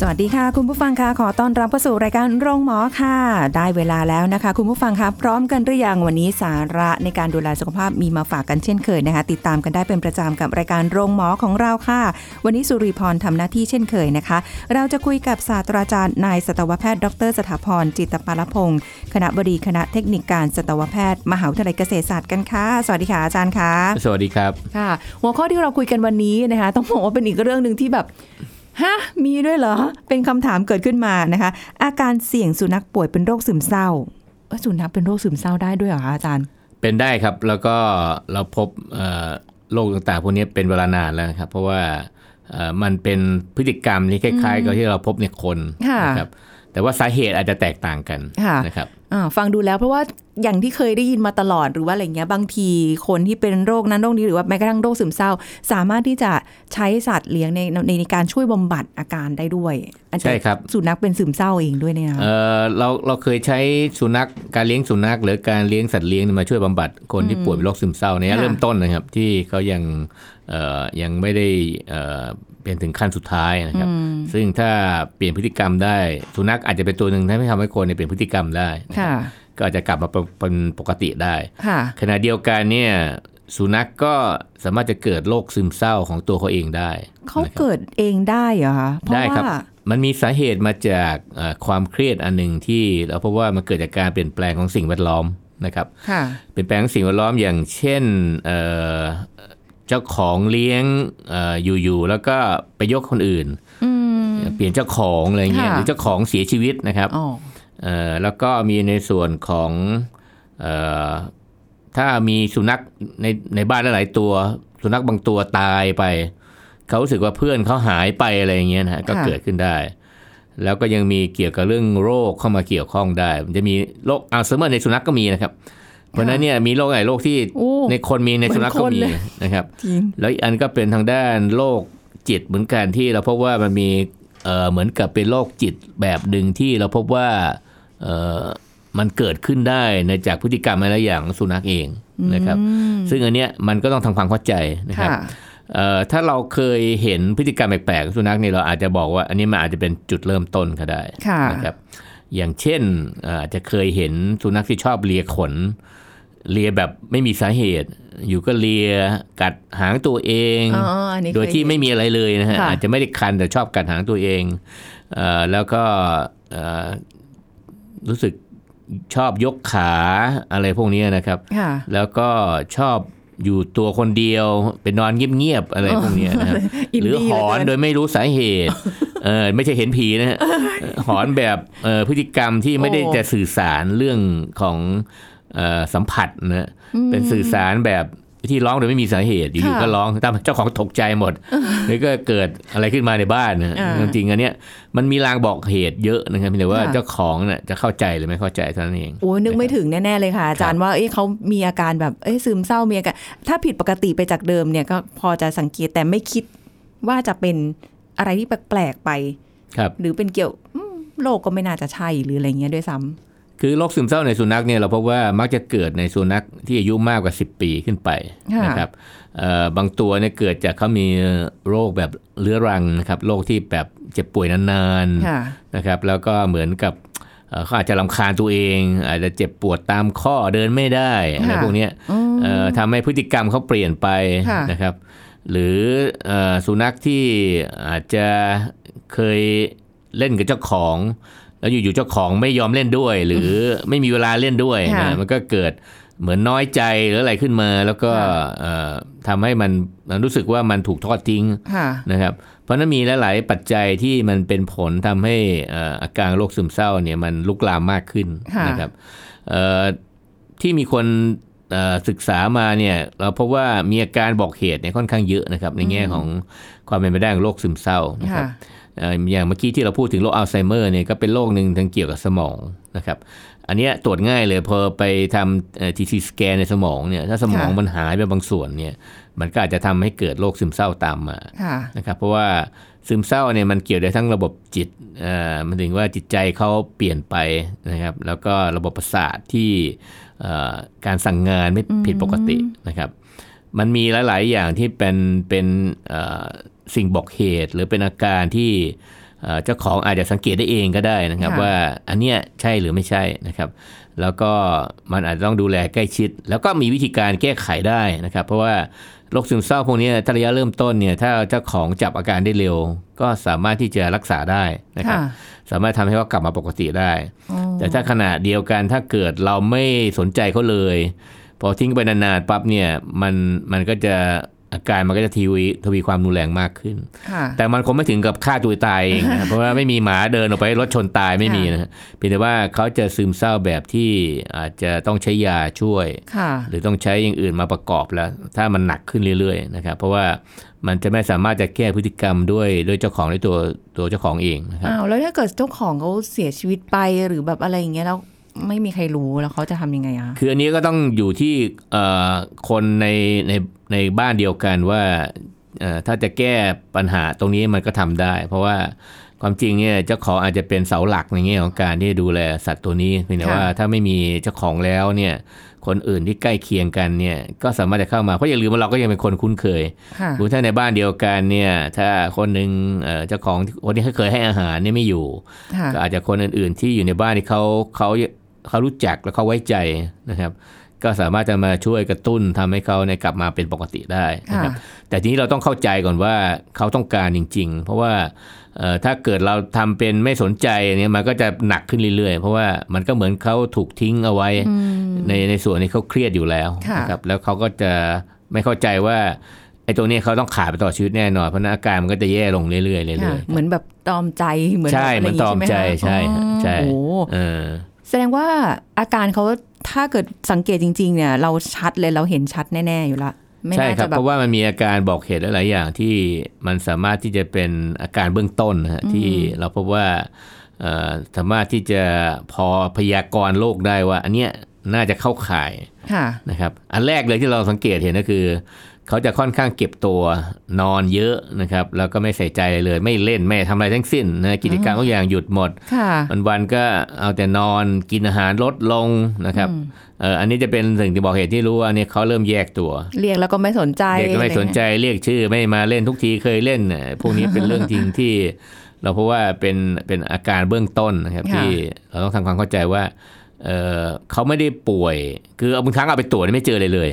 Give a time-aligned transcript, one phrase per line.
[0.00, 3.16] สวัสดีค่ะ คุณผู้ฟังค่ะขอต้อนรับเข้าสู่รายการโรงหมอค่ะ
[3.54, 12.02] ได้เวลาแล้วนะคะ คุณผู้ฟังคะพร้อมกันหรือยังวันนี้สาระในการดูแลสุขภาพมีมาฝากกันเช่นเคยนะคะ ติดตามกันได้เป็นประจำกับรายการโรงหมอของเราค่ะ
[12.44, 14.38] วันนี้สุริพรทำหน้าที่เช่นเคยนะคะ
[14.72, 18.80] เราจะคุยกับศาสตราจารย์นายสัตวแพทย์ ดร สถาพรจิตตปาลพงศ์
[19.14, 23.72] คณะบดีคณะเทคนิคการสัตวแพทย์ มหาวิทยาลัยเกษตรศาสตร์กันค่ะสวัสดีค่ะอาจารย์ค่ะ
[24.04, 24.90] สวัสดีครับค่ะ
[25.22, 28.06] หัวข้อที่เราคุยกันวันนี้นะคะ ต้องบอกว่าเป็นอีกเรื่องหนึ่งที่แบบ
[28.82, 29.76] ฮะ มีด้วยเหรอ
[30.08, 31.50] เป็นคำถามเกิดขึ้นมานะคะ
[31.82, 33.88] อาการเสี่ยงสุนัขป่วยเป็นโรคซึมเศร้า
[34.48, 36.46] เอ้ยสุนัขเป็นโรคซึมเศร้าได้ด้วยเหรอคะอาจารย์
[36.80, 37.76] เป็นได้ครับ แล้วก็
[38.32, 39.28] เราพบเอ่อ
[39.72, 41.80] โรคต่างๆพวกนี้เป็นเวลานานแล้วนะครับ เพราะว่า
[42.50, 43.18] เอ่อมันเป็น
[43.56, 46.30] พฤติกรรมที่คล้ายๆกับที่เราพบในคนค่ะนะครับ
[46.72, 48.97] แต่ว่าสาเหตุอาจจะแตกต่างกันค่ะนะครับอ่า
[49.36, 50.00] ฟังดูแล้วเพราะว่า
[50.42, 52.68] อย่างที่เคยได้ยินมาตลอดหรือว่าอะไรเงี้ยบางที
[53.08, 55.30] คนที่เป็นโรคนั้นโรคนี้หรือว่าแม้กระทั่งโรคซึมเศร้า
[55.72, 56.32] สามารถที่จะ
[56.74, 59.74] ใช้สัตว์เลี้ยงในในในการช่วยบำบัดอาการได้ด้วย
[60.10, 63.58] อาจจะใช่ครับสุนัขเป็นซึมเศร้าเองด้วยเนี่ยนะคะเอ่อเราเราเคยใช้
[63.98, 70.37] สุนัขการเลี้ยงสุนัข หรือการเลี้ยงสัตว์เลี้ยงมาช่วยบำบัดคนที่ป่วยเป็นโรคซึมเศร้าเนี่ยค่ะเริ่มต้นนะครับที่เขายังเอ่อ
[71.02, 71.48] ยังไม่ได้
[71.88, 72.24] เอ่อ
[72.62, 73.88] เป็นถึงขั้นสุดท้ายนะครับ
[74.32, 74.70] ซึ่งถ้า
[75.16, 75.98] เปลี่ยนพฤติกรรมได้
[76.36, 79.16] สุนัขอาจจะเป็นตัวหนึ่งที่ทำให้คนเนี่ยเปลี่ยนพฤติกรรมได้นะครับค่ะ
[79.56, 82.92] ก็อาจจะกลับมาเป็นปกติได้ค่ะขณะเดียวกันเนี่ย
[83.56, 84.14] สุนัขก็
[84.64, 86.90] สามารถจะเกิดโรคซึมเศร้าของตัวเขาเองได้
[87.28, 89.58] เขานะครับเกิดเองได้เหรอคะเพราะได้ครับว่า
[89.90, 95.24] มันมีสาเหตุมาจากเอ่อความเครียดอันหนึ่งที่เราพบว่ามันเกิดจากการเปลี่ยนแปลงของสิ่งแวดล้อม
[95.66, 96.22] นะครับค่ะ
[96.52, 98.04] เปลี่ยนแปลงของสิ่งแวดล้อมอย่างเช่น
[99.88, 100.84] เอ่อเจ้าของเลี้ยง
[101.28, 102.36] เอ่ออยู่ๆแล้วก็
[102.76, 103.46] ไปยกคนอื่น
[103.84, 103.90] อื
[104.30, 107.26] มเปลี่ยนเจ้าของอะไรเงี้ยค่ะหรือเจ้าของเสียชีวิตนะครับอ๋อ
[107.82, 109.70] เอ่อแล้วก็มีในส่วนของ
[110.60, 110.74] เอ่
[111.08, 111.10] อ
[111.96, 112.80] ถ้ามีสุนัข
[113.22, 114.32] ในในบ้านหลายๆตัว
[114.82, 116.04] สุนัขบางตัวตายไป
[116.88, 119.76] เขารู้สึกว่าเพื่อนเขาหายไปอะไรอย่างเงี้ยนะฮะก็เกิดขึ้นได้
[120.64, 123.74] แล้วก็ยังมีเกี่ยวกับเรื่องโรคเข้ามาเกี่ยวข้องได้ มันจะมี
[124.06, 125.52] โรคอัลไซเมอร์ในสุนัขก็มีนะครับ
[126.10, 131.80] เพราะฉะนั้นเนี่ยมีโรคหลายโรคที่โอ้ในคนมีในสุนัขก็เหมือนคนมีเลยนะครับจริงแล้วอีกอันก็เป็นทางด้านโรค
[132.28, 133.88] จิตเหมือนกันที่เราพบว่ามันมี
[134.44, 137.28] เอ่อเหมือนกับเป็นโรคจิตแบบหนึ่งที่เราพบว่า
[138.02, 138.42] เอ่อ
[138.98, 141.86] มันเกิดขึ้นได้ในจากพฤติกรรมอะไรอย่างของสุนัขเอง
[142.34, 142.56] นะครับ
[143.10, 144.54] ซึ่งอันเนี้ยมันก็ต้องทำความเข้าใจ
[144.90, 145.20] นะครับค่ะ
[145.74, 151.74] เอ่อถ้าเราเคยเห็นพฤติกรรมแปลกๆของสุนัขเนี่ยเราอาจจะบอกว่า อันนี้มันอาจจะเป็นจุดเริ่มต้นก็ได้ค่ะนะครับ
[152.36, 152.82] อย่างเช่น
[153.24, 154.12] เอ่ออาจจะเคยเห็น
[154.42, 155.52] สุนัขที่ชอบเลียขน
[156.52, 157.88] เลียแบบไม่มีสาเหตุ
[158.28, 158.88] อยู่ก็เลีย
[159.40, 164.42] กัดหางตัวเองอ๋ออันนี้โดยที่ไม่เคเห็นมีอะไรเลยนะฮะค่ะอาจจะไม่ได้คันแต่ชอบกัดหางตัวเอง
[165.14, 165.82] เออแล้วก็
[166.50, 166.86] เอ่อ
[168.08, 168.32] รู้สึก
[169.14, 169.92] ชอบยกขา
[170.52, 172.28] อะไรพวกนี้นะครับค่ะแล้วก็
[172.76, 172.98] ชอบ
[173.44, 174.46] อยู่ตัวคนเดียว
[174.82, 176.62] เป็นนอนเงียบๆอะไรพวกเนี้ยนะครับ
[176.94, 178.70] อินหรือดี้หอนเหลือเกินโดยไม่รู้สาเหตุ
[179.07, 180.38] เออไม่ใช่เห็นผีนะฮะ
[181.08, 184.18] หอนแบบเอ่อพฤติกรรมที่ไม่ได้โอ้จะสื่อสารเรื่อง
[184.60, 184.76] ของ
[185.54, 186.68] เอ่อสัมผัสนะ
[187.10, 188.06] เป็นสื่อสารแบบ
[188.50, 191.32] ที่ร้องโดยไม่มีสาเหตุอยู่ๆก็ร้องตามเจ้าของตกใจหมด
[191.86, 194.52] หรือก็เกิดอะไรขึ้นมาในบ้านนะอ่าจริงๆอันเนี้ย
[194.96, 203.14] มันมีลางบอกเหตุเยอะนะครับแต่ว่าค่ะเจ้าของน่ะจะเข้าใจหรือไม่เข้าใจเท่านั้นเองโอ้ยนึกไม่ถึงแน่ๆเลยค่ะ อาจารย์ว่าเอ้เขามีอาการแบบเอ้ยซึมเศร้ามีอาการ
[203.48, 206.44] ถ้าผิดปกติไปจากเดิมเนี่ยก็พอจะสังเกตแต่ไม่คิด
[207.08, 207.56] ว่าจะเป็น
[208.18, 209.10] อะไรที่แปลกๆไป
[209.78, 218.10] ครับหรือเป็นเกี่ยวอืมโรคก็ไม่น่าจะใช่หรืออะไรเงี้ยด้วยซ้ำคือโรคซึมเศร้าในสุนัขเนี่ยเราพบว่ามักจะเกิดในสุนัขที่อายุมากกว่า 10 ปีขึ้นไป
[218.54, 218.90] ค่ะนะครับ
[219.38, 221.06] เอ่อบางตัวเนี่ยเกิดจากเขามี
[221.68, 226.94] โรคแบบเรื้อรังนะครับโรคที่แบบเจ็บป่วยนานค่ะๆนะครับแล้วก็เหมือนกับ
[227.50, 228.78] เอ่อเขาอาจจะลำคาญตัวเอง
[229.08, 234.08] อาจจะเจ็บปวดตามข้อเดินไม่ได้อะไรค่ะพวกเนี้ยอืมเอ่อทำให้พฤติกรรมเขาเปลี่ยนไป
[234.50, 234.94] ค่ะนะครับ
[235.50, 235.78] หรือ
[236.26, 237.24] เอ่อสุนัขที่
[237.88, 238.26] อาจจะ
[239.14, 239.40] เคย
[240.18, 240.96] เล่นกับเจ้าของ
[241.60, 243.50] แล้วอยู่ๆเจ้าของไม่ยอมเล่นด้วย หรือ
[243.88, 245.72] ไม่มีเวลาเล่นด้วยค่ะนะมันก็เกิด
[246.20, 248.92] เหมือนน้อยใจหรืออะไรขึ้นมา แล้วก็ค่ะเอ่อ
[249.28, 249.70] ทำให้มัน
[250.10, 251.44] มันรู้สึกว่ามันถูกทอดทิ้ง
[251.74, 255.36] ค่ะนะครับ เพราะฉะนั้นมีหลาย ๆ ปัจจัยที่มันเป็นผลทำให้
[255.70, 258.90] เอ่ออาการโรคซึมเศร้าเนี่ยมันลุกลามมากขึ้นค่ะนะครับ
[259.50, 259.82] เอ่อ
[260.60, 261.47] ที่มีคนเอ่อ
[262.08, 266.26] ศึกษามาเนี่ยเราพบว่ามีอาการบอกเหตุเนี่ยค่อนข้างเยอะนะครับในแง่ของ
[266.88, 268.48] ความเป็นไปได้ของโรคซึมเศร้านะครับค่ะ
[268.98, 272.56] เอ่ออย่างเมื่อกี้ที่เราพูดถึงโรคอัลไซเมอร์เนี่ยก็เป็นโรคหนึ่งทางเกี่ยวกับสมอง
[272.96, 273.18] นะครับ
[273.68, 275.02] อันเนี้ยตรวจง่ายเลยพอไป
[275.34, 278.94] ทำทีทีสแกนในสมองเนี่ยถ้าสมองค่ะมันหายไปบางส่วนเนี่ย
[279.40, 282.48] มันก็อาจจะทำให้เกิดโรคซึมเศร้าตามมาค่ะนะครับเพราะว่า
[283.08, 284.88] ซึมเศร้าเนี่ยมันเกี่ยวได้ทั้งระบบจิต
[285.20, 287.36] เอ่อมันถึงว่าจิตใจเขาเปลี่ยนไป
[287.90, 289.70] นะครับ แล้วก็ระบบประสาทที่
[290.40, 290.74] เอ่อ
[291.06, 292.56] การสั่งงานไม่ผิดปกติ
[292.88, 293.10] นะครับ
[293.78, 295.16] มันมีหลาย ๆ อย่างที่เป็น
[295.48, 295.66] เป็น
[296.08, 296.46] เอ่อ
[296.94, 298.72] สิ่งบอกเหตุ หรือเป็นอาการที่
[299.42, 301.72] เอ่อเจ้าของอาจจะสังเกตได้เองก็ได้นะครับค่ะว่า
[302.08, 303.68] อันเนี้ยใช่หรือไม่ใช่นะครับ
[304.20, 304.52] แล้วก็
[305.12, 308.74] มันอาจจะต้องดูแลใกล้ชิด แล้วก็มีวิธีการแก้ไขได้นะครับ เพราะว่า
[309.32, 312.76] โรคซึมเศร้าพวกนี้ถ้าระยะเริ่มต้นเนี่ยถ้าเจ้าของจับอาการได้เร็ว
[313.20, 314.64] ก็สามารถที่จะรักษาได้
[314.98, 315.30] นะครับค่ะ
[315.70, 317.12] สามารถทำให้เขากลับมาปกติได้
[317.50, 319.84] อ๋อแต่ถ้าขณะเดียวกันถ้าเกิดเราไม่
[320.18, 320.96] สนใจเขาเลย
[321.60, 322.88] พอทิ้งไปนานๆปั๊บเนี่ย
[323.22, 323.34] มัน
[323.72, 324.16] มันก็จะ
[324.72, 326.96] อาการมันก็จะทีวีทวีความรุนแรงมากขึ้น
[327.30, 334.10] ค่ะแต่มันคงไม่ถึงกับฆ่าตัวตายเองนะเพราะว่าไม่มีหมาเดินออกไปรถชนตายไม่มีนะฮะเพียงแต่ว่าเขาจะซึมเศร้าแบบที่
[334.56, 336.06] อาจจะต้องใช้ยาช่วย
[336.36, 340.24] ค่ะหรือต้องใช้อย่างอื่นมาประกอบแล้ว ถ้ามันหนักขึ้นเรื่อยๆนะครับเพราะว่า
[340.86, 343.56] มันจะไม่สามารถจะแก้พฤติกรรมด้วยด้วยเจ้าของด้วยตัว
[343.98, 346.96] ตัวเจ้าของเองนะครับอ้าวแล้วถ้าเกิดเจ้าของเขาเสียชีวิตไป
[347.28, 348.18] หรือแบบอะไรอย่างเงี้ยแล้ว
[348.68, 351.54] ไม่มีใครรู้แล้วเขาจะทำยังไงอะคืออันนี้ก็ต้องอยู่ที่
[351.92, 352.32] เอ่อ
[352.68, 353.06] คนใน
[353.48, 353.52] ใน
[353.92, 355.02] ในบ้านเดียวกันว่า
[355.80, 356.54] เอ่อถ้าจะแก้
[356.96, 358.76] ปัญหาตรงนี้มันก็ทำได้ เพราะว่า
[359.42, 365.34] ความจริงเนี่ยเจ้าของอาจจะเป็นเสาหลักในแง่ของการที่ดูแลสัตว์ตัวนี้เพียงแต่ว่าถ้าไม่มีเจ้าของแล้วเนี่ย
[365.86, 369.82] คนอื่นที่ใกล้เคียงกันเนี่ยก็สามารถจะเข้ามาเพราะอย่าลืมว่าเราก็ยังเป็นคนคุ้นเคย
[370.20, 372.70] ค่ะดูถ้าในบ้านเดียวกันเนี่ยถ้าคนหนึ่ง
[373.04, 375.26] เอ่อเจ้าของคนที่เขาเคยให้อาหารเนี่ยไม่อยู่
[375.76, 377.62] ค่ะก็อาจจะคนอื่นๆที่อยู่ในบ้านที่เขา
[377.96, 378.08] เขา
[378.68, 379.74] เขารู้จักและเขาไว้ใจ
[380.30, 380.52] นะครับ
[381.04, 386.34] ก็สามารถจะมาช่วยกระตุ้นทำให้เขาเนี่ยกลับมาเป็นปกติได้นะครับค่ะแต่ทีนี้เราต้องเข้าใจก่อนว่า
[386.76, 388.12] เขาต้องการจริง ๆ เพราะว่า
[388.78, 390.68] เอ่อถ้าเกิดเราทำเป็นไม่สนใจ
[390.98, 394.74] เนี่ยมันก็จะหนักขึ้นเรื่อยๆ เพราะว่ามันก็เหมือนเขาถูกทิ้งเอาไว้อื
[395.06, 397.92] มในในส่วนที่เขาเครียดอยู่แล้วค่ะนะครับแล้วเขาก็จะ
[398.52, 399.18] ไม่เข้าใจว่า
[399.84, 404.44] ไอ้ตรงนี้เขาต้องขาดไปตลอดชีวิตแน่นอนเพราะฉะนั้นอาการมันก็จะแย่ลงเรื่อยๆเรื่ค่ะอยเหมือนแบบตอมใจ
[404.76, 407.62] เหมือนใช่ะไรเหมือนตอมใจย่างงี้ใช่ไหมคะใช่อ๋อโอ้โหๆเออ
[408.08, 408.46] แสดงว่า
[408.98, 409.44] อาการเขา
[409.90, 413.32] ถ้าเกิดสังเกตจริง ๆ เนี่ย เราชัดเลยเราเห็นชัดแน่ ๆ อยู่ละ
[413.66, 416.14] ไม่ใช่น่าครัจะบแบเพบราะว่ามันมีอาการบอกเหตุหลายๆอย่างที่
[416.66, 417.70] มันสามารถที่จะเป็น
[418.02, 419.28] อาการเบื้องต้นนะฮะที่
[419.58, 420.06] เราพบว่า
[420.80, 422.02] เอ่อสามารถที่จะ
[422.52, 422.66] พอ
[422.96, 424.50] พยากรณ์โรคได้ว่า อันเนี้ย
[424.94, 425.72] น่าจะเข้าข่าย
[426.12, 428.44] ค่ะนะครับ อันแรกเลยที่เราสังเกตเห็นก็คือ
[429.08, 430.22] เขาจะค่อนข้างเก็บตัว
[430.80, 436.84] นอนเยอะนะครับ แล้วก็ไม่ใส่ใจอะไรเลย ไม่เล่นไม่ทำอะไรทั้งสิ้นนะกิจกรรมทุกอย่างหยุดหมดค่ะวันวันๆก็
[437.20, 439.08] เอาแต่นอนกินอาหารลดลง
[439.46, 439.68] นะครับ
[440.20, 448.32] เอ่ออันนี้จะเป็นสิ่งที่บอกเหตุที่รู้ว่าเนี่ยเขาเริ่มแยกตัว เรียกแล้วก็ไม่สนใจเด็กก็ไม่สนใจเรียกชื่อไม่มาเล่นทุกทีเคยเล่นน่ะพวกนี้เป็นเรื่องจริงที่
[449.02, 449.76] เราเพราะว่าเป็น
[450.06, 451.70] เป็นอาการเบื้องต้นนะครับค่ะที่
[452.10, 453.02] เราต้องทำความเข้าใจว่า
[453.64, 453.70] เอ
[454.02, 455.16] อเขาไม่ได้ป่วย
[455.60, 457.10] คือเอาบางครั้งเอาไปตรวจไม่เจอเลยเลย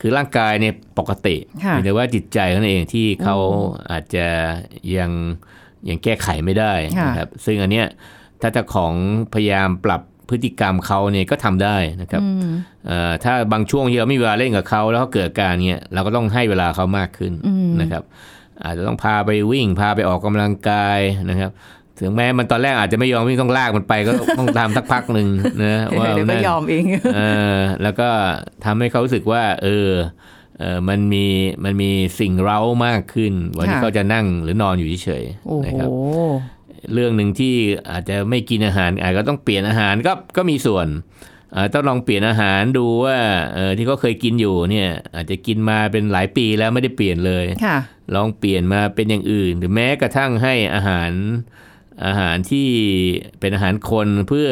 [0.00, 3.36] คือร่างกายเนี่ยปกติค่ะแต่ว่าจิตใจเขาเองที่เขา
[3.90, 4.26] อาจจะ
[4.96, 5.10] ยัง
[5.88, 7.86] ยังแก้ไขไม่ได้ค่ะนะครับซึ่งอันเนี้ย
[8.40, 8.92] ถ้าเจ้าของ
[9.34, 12.52] พยายามปรับพฤติกรรมเขาเนี่ยก็ทำได้นะครับอืม
[12.86, 18.02] เอ่อถ้าบางช่วงที่เราไม่มีเวลาเล่นกับเขาแล้วเขาเกิดอาการเนี้ยเราก็ต้องให้เวลาเขามากขึ้นอืมนะครับ
[18.64, 21.00] อาจจะต้องพาไปวิ่งพาไปออกกำลังกาย
[21.30, 21.50] นะครับ
[22.00, 25.28] ถึงแม้มันตอนแรกอาจจะไม่ยอมวิ่งต้องลากมันไปก็ต้องทำสักพักหนึ่ง
[25.64, 26.84] นะว่าเดี๋ยวก็นั่นยอมเอง
[27.16, 27.20] เอ
[27.54, 28.08] อแล้วก็
[28.64, 29.90] ทำให้เขารู้สึกว่า เออ
[30.60, 31.26] เออมันมี
[31.64, 31.90] มันมี
[32.20, 35.90] สิ่งเร้ามากขึ้นวันที่ค่ะเขาจะนั่งหรือนอนอยู่เฉยโอ้ๆนะโหครับ
[36.92, 37.54] เรื่องหนึ่งที่
[37.90, 40.86] อาจจะไม่กินอาหาร อาจจะต้องเปลี่ยนอาหารก็ก็มีส่วน
[41.54, 43.18] อ่าต้องลองเปลี่ยนอาหารดูว่า
[43.54, 47.78] เออที่เขาเคยกินอยู่เนี่ยอาจจะกินมาเป็นหลายปีแล้วไม่ได้เปลี่ยนเลยค่ะ
[48.14, 51.10] ลองเปลี่ยนมาเป็นอย่างอื่น หรือแม้กระทั่งให้อาหาร
[52.06, 52.68] อาหารที่
[53.40, 54.48] เป็นอาหารคนเพื่อ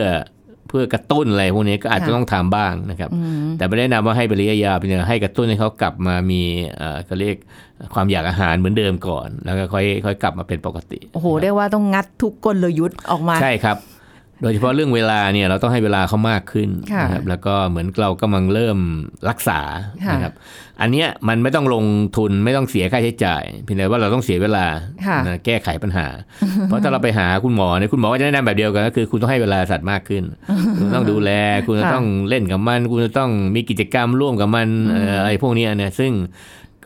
[0.68, 6.42] เพื่อกระตุ้นอะไรพวกนี้ก็อาจจะค่ะต้องทำบ้างนะครับอืมแต่ไม่ได้นำว่าให้เป็นระยะยาวเป็นอย่างให้กระตุ้นให้เขากลับมามี
[6.76, 7.36] เอ่อเขาเรียก
[7.94, 13.76] ความอยากอาหารเหมือนเดิมก่อน แล้วก็ค่อยค่อยกลับมาเป็นปกติ โอ้โหเรียกว่าต้องงัดทุกกลยุทธ์ออกมาใช่ครับ
[14.42, 18.78] โดยเฉพาะเรื่องเวลาเนี่ยเราต้องให้เวลาเขามากขึ้นค่ะนะครับแล้วก็เหมือนเรากำลังเริ่ม
[19.28, 19.60] รักษา
[20.04, 20.34] ค่ะนะครับ
[20.80, 21.84] อันเนี้ยมันไม่ต้องลง
[22.16, 24.66] ทุนไม่ต้องเสียค่าใช้จ่ายเพียงแต่ว่าเราต้องเสียเวลา
[25.06, 26.06] ค่ะนะแก้ไขปัญหา
[26.64, 30.22] เพราะถ้าเราไปหาคุณหมอเนี่ยคุณหมอก็จะแนะนำแบบเดียวกันก็คือ คุณต้องให้เวลาสัตว์มากขึ้น
[30.78, 31.30] คุณต้องดูแล
[31.66, 36.12] คุณจะค่ะต้องเล่นกับมัน คุณจะต้องมีกิจกรรมร่วมกับมันเอ่ออะไรพวกเนี้ยเนี่ยซึ่ง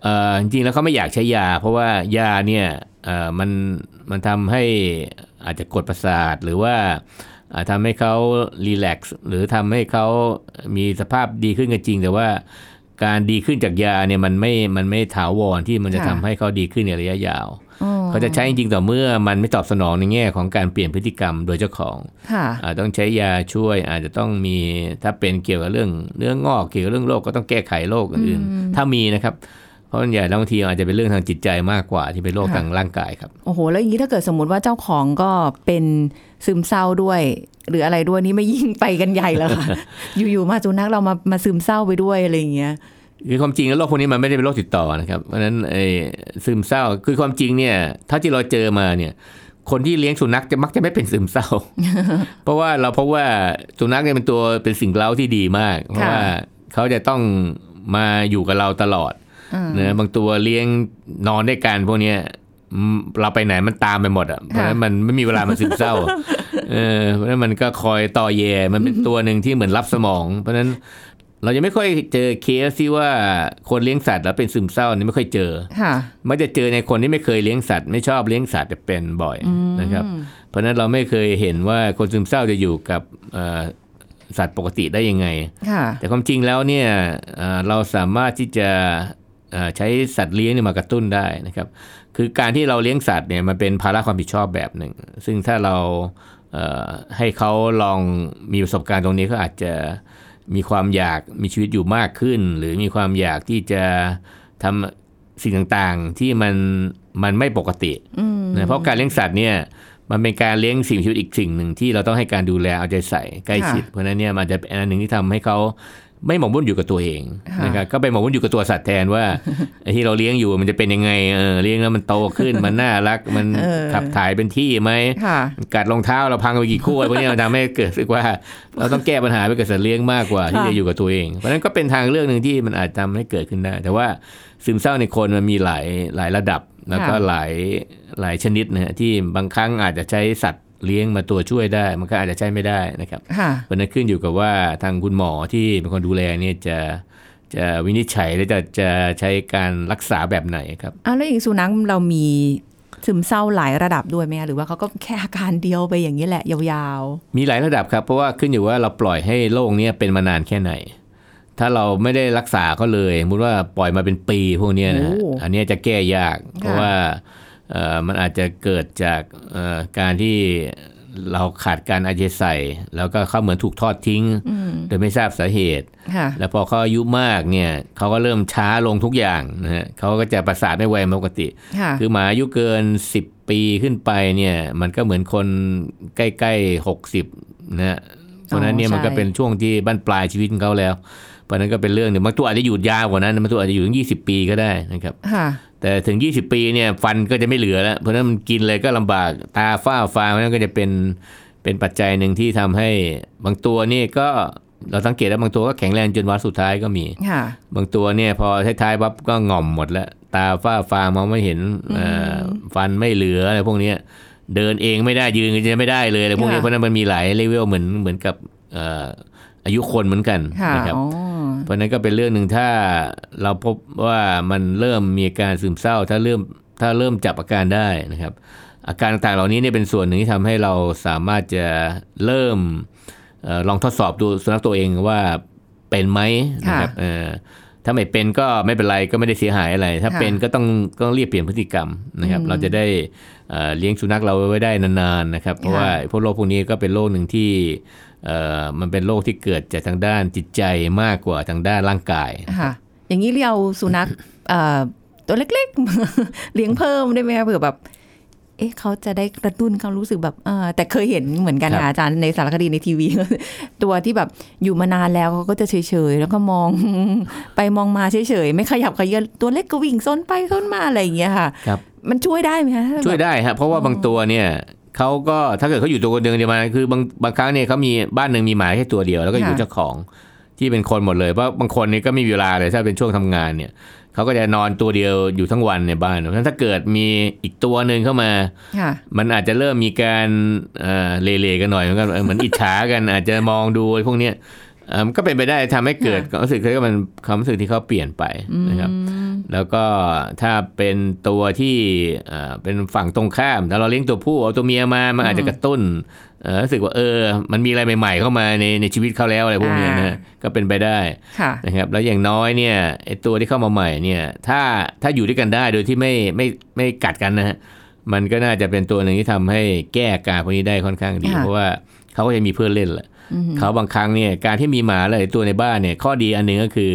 [0.02, 2.66] เอ่อจริงๆแล้วเขาไม่อยากใช้ยา เพราะว่ายาเนี่ย
[3.04, 3.50] เอ่อมัน
[4.10, 4.62] มันทำให้
[5.44, 7.31] อาจจะกดประสาทหรือว่าอาจ
[7.70, 8.14] ทำให้เขา
[8.66, 10.06] รีแลกซ์หรือทำให้เขา
[10.76, 12.28] มีสภาพดีขึ้นก็จริง แต่ว่า
[13.04, 17.48] การดีขึ้นจากยาเนี่ยมันไม่ มันไม่ถาวรที่มันจะค่ะทำให้เขาดีขึ้นในระยะยาว
[18.10, 21.98] เขาจะใช้จริงๆต่อเมื่อมันไม่ตอบสนองในแง่ของการเปลี่ยนพฤติกรรมโดยเจ้าของ
[22.32, 24.56] ค่ะอาจต้องใช้ยาช่วยอาจจะต้องมี
[25.02, 29.34] ถ้าเป็นเกี่ยวกับเรื่องเนื้องอกเกี่ยวกับเรื่องโรคก็ต้องแก้ไขโรคอื่นๆถ้ามีนะครับ
[29.92, 35.30] เพราะส่วนใหญ่บางทีอาจจะเป็นเรื่องทางจิตใจมากกว่าที่เป็นโรคค่ะทางร่างกายครับ โอ้โห แล้วอย่างนี้ถ้าเกิดสมมติว่าเจ้าของก็
[35.66, 35.84] เป็น
[36.46, 37.20] ซึมเศร้าด้วย
[37.70, 39.66] หรืออะไรด้วยนี่ไม่ยิ่งไปกันใหญ่แล้วค่ะ
[40.16, 42.72] อยู่ๆมาสุนัขเรามามาซึมเศร้าไปด้วยอะไรอย่างเงี้ย
[43.28, 45.84] คือความจริงแล้วโรคพวกนี้มันไม่ได้เป็นโรคติดต่อนะครับ เพราะฉะนั้นไอ้
[46.44, 47.76] ซึมเศร้าคือความจริงเนี่ย
[48.08, 49.12] เท่าที่เราเจอมาเนี่ย
[49.70, 51.46] คนที่เลี้ยงสุนัขจะมักจะไม่เป็นซึมเศร้า
[52.44, 53.26] เพราะว่าเราพบว่า
[53.78, 56.22] สุนัขเนี่ยเป็นตัวเป็นสิ่งเล้าที่ดีมาก เพราะว่า
[56.74, 57.20] เขาจะต้อง
[57.96, 59.12] มาอยู่กับเราตลอด
[59.54, 60.66] อืมนะบางตัวเลี้ยง
[61.28, 62.18] นอนด้วยกันพวกเนี้ย
[62.74, 65.94] อืมเราไปไหนมันตามไปหมดอะเพราะฉะนั้นมันไม่มีเวลามาซึมเศร้า
[66.72, 70.70] เออเพราะฉะนั้นมันก็คอยต่อแย่มันเป็นตัวหนึ่งที่เหมือนรับสมอง เพราะฉะนั้น
[71.44, 73.08] เรายังไม่ค่อยเจอเคสที่ว่า
[73.70, 75.94] คนเลี้ยงสัตว์แล้วเป็นซึมเศร้านี่ไม่ค่อยเจอค่ะ
[76.28, 79.38] มักจะเจอในคนที่ไม่เคยเลี้ยงสัตว์ไม่ชอบเลี้ยงสัตว์จะเป็นบ่อย
[79.80, 80.04] นะครับ
[80.48, 83.02] เพราะฉะนั้นเราไม่เคยเห็นว่าคนซึมเศร้าจะอยู่กับ
[83.34, 83.62] เอ่อ
[84.38, 85.26] สัตว์ปกติได้ยังไง
[85.70, 86.88] ค่ะแต่ความจริงแล้วเนี่ย
[87.36, 89.21] เอ่อเราสามารถที่จะเอ่อ
[89.76, 91.68] ใช้สัตว์เลี้ยงเนี่ยมากระตุ้นได้นะครับ
[92.16, 94.92] คือการที่เราเลี้ยงสัตว์เนี่ยมันเป็นภาระความผิดชอบแบบหนึ่ง
[95.24, 95.76] ซึ่งถ้าเรา
[96.52, 98.00] เอ่อให้เขาลอง
[98.52, 99.72] มีประสบการณ์ตรงนี้เขาอาจจะ
[100.54, 103.82] มีความอยากมีชีวิตอยู่มากขึ้น หรือมีความอยากที่จะ
[104.62, 106.54] ทำสิ่งต่างๆที่มัน
[107.22, 107.92] มันไม่ปกติ
[108.54, 109.54] นะเพราะการเลี้ยงสัตว์เนี่ย
[110.10, 115.58] มันเป็นการเลี้ยงสิ่งมีชีวิตอีกสิ่งหนึ่งที่เราต้องให้การดูแลเอาใจใส่ใกล้ชิดเพราะฉะนั้นเนี่ยมันจะเป็นอันหนึ่งที่ทำให้เขา
[116.26, 117.22] ไม่หมกมุ่นอยู่กับตัวเอง
[117.56, 119.24] ค่ะนะครับก็ไปหมกมุ่นอยู่กับตัวสัตว์แทนว่า
[119.82, 124.92] ไอ้ที่เราเลี้ยงอยู่มันจะเป็นยังไงเออเลี้ยงแล้วมันโตขึ้นมันน่ารักมันเออขับถ่ายเป็นที่ไหม
[125.26, 125.40] ค่ะ
[125.74, 128.22] กัดรองเท้าเราพังไปกี่คู่อะไรพวกเนี้ยมันทำให้เกิดรู้สึกว่า
[128.78, 134.06] เราต้องแก้ปัญหาไปกับสัตว์เลี้ยงมากกว่าที่ค่ะจะอยู่กับตัวเอง เพราะฉะนั้นก็เป็นทางเลือกหนึ่งที่มันอาจทำให้เกิดขึ้นได้ แต่ว่า
[134.64, 135.84] ซึมเศร้าในคนมันมีหลาย
[136.16, 136.60] หลายระดับ
[136.90, 137.52] แล้วก็หลาย
[138.20, 146.78] หลายชนิดนะฮะที่บางครั้งอาจจะใช้สัตว์ เลี้ยงมาตัวช่วยได้ มันก็อาจจะใช้ไม่ได้นะครับค่ะเพราะฉะนั้นขึ้นอยู่กับว่าทางคุณหมอที่เป็นคนดูแลเนี่ยจะ
[147.54, 152.26] จะวินิจฉัยและจะจะใช้การรักษาแบบไหนครับอ้าวแล้วอย่างสุนัขเรามี
[153.06, 157.02] ซึมเศร้าหลายระดับด้วยไหมคะหรือว่าเขาก็แค่อาการเดียวไปอย่างนี้แหละยาว
[157.36, 160.72] มีหลายระดับครับเพราะว่าขึ้นอยู่ว่าเราปล่อยให้โรคเนี้ยเป็นมานานแค่ไหน
[161.58, 167.12] ถ้าเราไม่ได้รักษาเขาเลยสมมติว่าปล่อยมาเป็นปีพวกเนี้ยนะฮะอันเนี้ยจะแก้ยาก เพราะว่าเอ่อ
[168.06, 170.36] มันอาจจะเกิดจากเอ่อการที่
[171.32, 172.54] เราขาดการอาเจยใส่
[172.96, 174.22] แล้วก็เขาเหมือนถูกทอดทิ้ง
[174.88, 181.46] โดยไม่ทราบสาเหตุๆค่ะแล้วพอเขาอายุมากเนี่ยเขาก็เริ่มช้าลงทุกอย่างนะฮะเขาก็จะประสาทไม่ไวเหมือนปกติ
[181.80, 182.84] ค่ะคือหมาอายุเกิน
[183.16, 185.46] 10 ปีขึ้นไปเนี่ยมันก็เหมือนคน
[186.16, 186.86] ใกล้ๆ
[187.16, 187.98] 60นะฮะ
[188.46, 190.94] เพราะฉะนั้นเนี่ยใช่มันก็เป็นช่วงที่บั้นปลายชีวิตของเขาแล้ว
[191.44, 195.46] เพราะฉะนั้นก็เป็นเรื่องหนึ่งบางตัวอาจจะอยู่ยาวกว่านั้นบางตัวอาจจะอยู่ถึง 20 ปีก็ได้นะครับค่ะ
[195.82, 200.90] แต่ถึง 20 ปีเนี่ยฟันก็จะไม่เหลือแล้ว เพราะฉะนั้นมันกินเลยก็ลำบากตาฝ้าฟางเพราะฉะนั้นก็จะเป็น
[201.62, 202.90] เป็นปัจจัยหนึ่งที่ทำให้
[203.44, 204.28] บางตัวนี่ก็
[204.90, 207.42] เราสังเกตแล้วบางตัวก็แข็งแรงจนวันสุดท้ายก็มีค่ะ
[207.74, 208.48] บางตัวเนี่ยพอ
[208.82, 211.58] ท้ายๆปั๊บก็ง่อมหมดแล้ว ตาฝ้าฟางมองไม่เห็น
[211.94, 212.36] เอ่อ
[212.74, 213.96] ฟันไม่เหลืออะไรพวกเนี้ย
[214.56, 218.34] เดินเองไม่ได้ยืนก็จะไม่ได้เลยอะไรพวกนี้ค่ะเพราะฉะนั้นมันมีหลายเลเวลเหมือนเหมือนกับ
[218.72, 221.06] เอ่ออายุคนเหมือนกันค่ะนะครับอ๋อ
[221.64, 222.68] เพราะฉะนั้นก็เป็นเรื่องหนึ่งถ้า
[223.42, 223.76] เราพบ
[224.06, 226.40] ว่ามันเริ่มมีอาการซึมเศร้า ถ้าเริ่ม
[226.80, 228.32] ถ้าเริ่มจับอาการได้นะครับ
[228.88, 230.72] อาการต่างๆเหล่านี้เนี่ยเป็นส่วนหนึ่งที่ทำให้เรา
[231.06, 231.66] สามารถจะ
[232.24, 232.58] เริ่ม
[233.44, 235.20] เออลองทดสอบดูสุนัขตัวเองว่า
[235.90, 236.20] เป็นไหม
[236.66, 237.26] นะครับเออ
[237.84, 240.64] ถ้าไม่เป็นก็ไม่เป็นไรก็ไม่ได้เสียหายอะไร ถ้าค่ะเป็นก็ต้อง
[241.00, 241.88] ต้องรีบเปลี่ยนพฤติกรรม
[242.20, 242.84] นะครับ เราจะได้
[243.50, 248.11] เอ่อเลี้ยงสุนัขเราไว้ได้นานๆนะครับ เพราะว่าพวกโรคพวกนี้ก็เป็นโรคหนึ่งที่เอ่อ
[248.80, 250.62] มันเป็นโรคที่เกิดจากทางด้านจิตใจ
[251.02, 252.72] มากกว่าทางด้านร่างกายค่ะ
[253.08, 254.08] อย่างนี้เรียกสุนัข
[254.48, 254.78] เอ่อ
[255.26, 257.76] ตัวเล็กๆ เลี้ยงเพิ่มได้ไหมคะเผื่อแบบ
[258.58, 263.06] เอ๊ะเขาจะได้กระตุ้นเขารู้สึกแบบเออแต่เคยเห็นเหมือนกันครับค่ะอาจารย์ในสารคดีในทีวี
[263.82, 264.28] ตัวที่แบบ
[264.64, 265.74] อยู่มานานแล้วเขาก็จะเฉ
[266.10, 266.68] ยๆ แล้วก็มอง
[267.56, 274.46] ไปมองมาเฉยๆ ไม่ขยับขยื่นตัวเล็กก็วิ่งซนไปซนมาอะไรอย่างเงี้ยค่ะครับมันช่วยได้ไหมคะถ้าแบบช่วยได้ฮะเพราะว่าบางตัวเนี่ย
[274.96, 279.94] เขาก็ถ้าเกิดเขาอยู่ตัวคนเดียวเดียวมาคือบางบางครั้งเนี่ยเขามีบ้านหนึ่งมีหมาแค่ตัวเดียว แล้วก็อยู่เจ้าของ
[280.58, 283.70] ที่เป็นคนหมดเลยเพราะบางคนนี่ก็ไม่มีเวลาเลยถ้าเป็นช่วงทำงานเนี่ย
[284.14, 287.06] เขาก็จะนอนตัวเดียวอยู่ทั้งวันในบ้านเพราะฉะนั้นถ้าเกิดมี
[287.42, 288.30] อีกตัวหนึ่งเข้ามา
[288.78, 290.28] ค่ะมันอาจจะเริ่มมีการ
[290.80, 294.71] เอ่อเลๆกันหน่อยเหมือนกันเออเหมือนอิจฉากันอาจจะมองดูไอ้พวกเนี้ยเอ่อมัน
[295.16, 296.94] ก็เป็นไปได้ทำให้เกิดความรู้สึกที่ว่ามัน
[297.26, 298.24] ความรู้สึกที่เขาเปลี่ยนไป
[298.70, 298.90] นะครับ
[299.52, 299.84] แล้วก็
[300.42, 300.96] ถ้าเป็น
[301.28, 301.76] ตัวที่
[302.28, 305.80] เอ่อเป็นฝั่งตรงข้ามถ้าเราเลี้ยงตัวผู้เอาตัวเมียมามันอาจจะกระตุ้น
[306.42, 307.18] เอ่อรู้สึกว่าเออ
[307.52, 310.98] มันมีอะไรใหม่ ๆ เข้ามาในในชีวิตเขาแล้วอะไรพวกเนี้ยนะอ่าก็เป็นไปได้
[311.40, 314.60] ค่ะนะครับ แล้วอย่างน้อยเนี่ยไอตัวที่เข้ามาใหม่เนี่ยถ้า
[315.02, 316.46] ถ้าอยู่ด้วยกันได้โดยที่ไม่ไม่
[316.76, 317.56] ไม่กัดกันนะฮะ
[318.12, 319.62] มันก็น่าจะเป็นตัวหนึ่งที่ทำให้
[319.94, 321.68] แก้อาการพวกนี้ได้ค่อนข้างดีค่ะเพราะว่า
[322.14, 323.06] เขาก็จะมีเพื่อนเล่นแหละ
[323.58, 326.94] เขาบางครั้งเนี่ยการที่มีหมาหลายตัวในบ้านเนี่ย ข้อดีอันหนึ่งก็คือ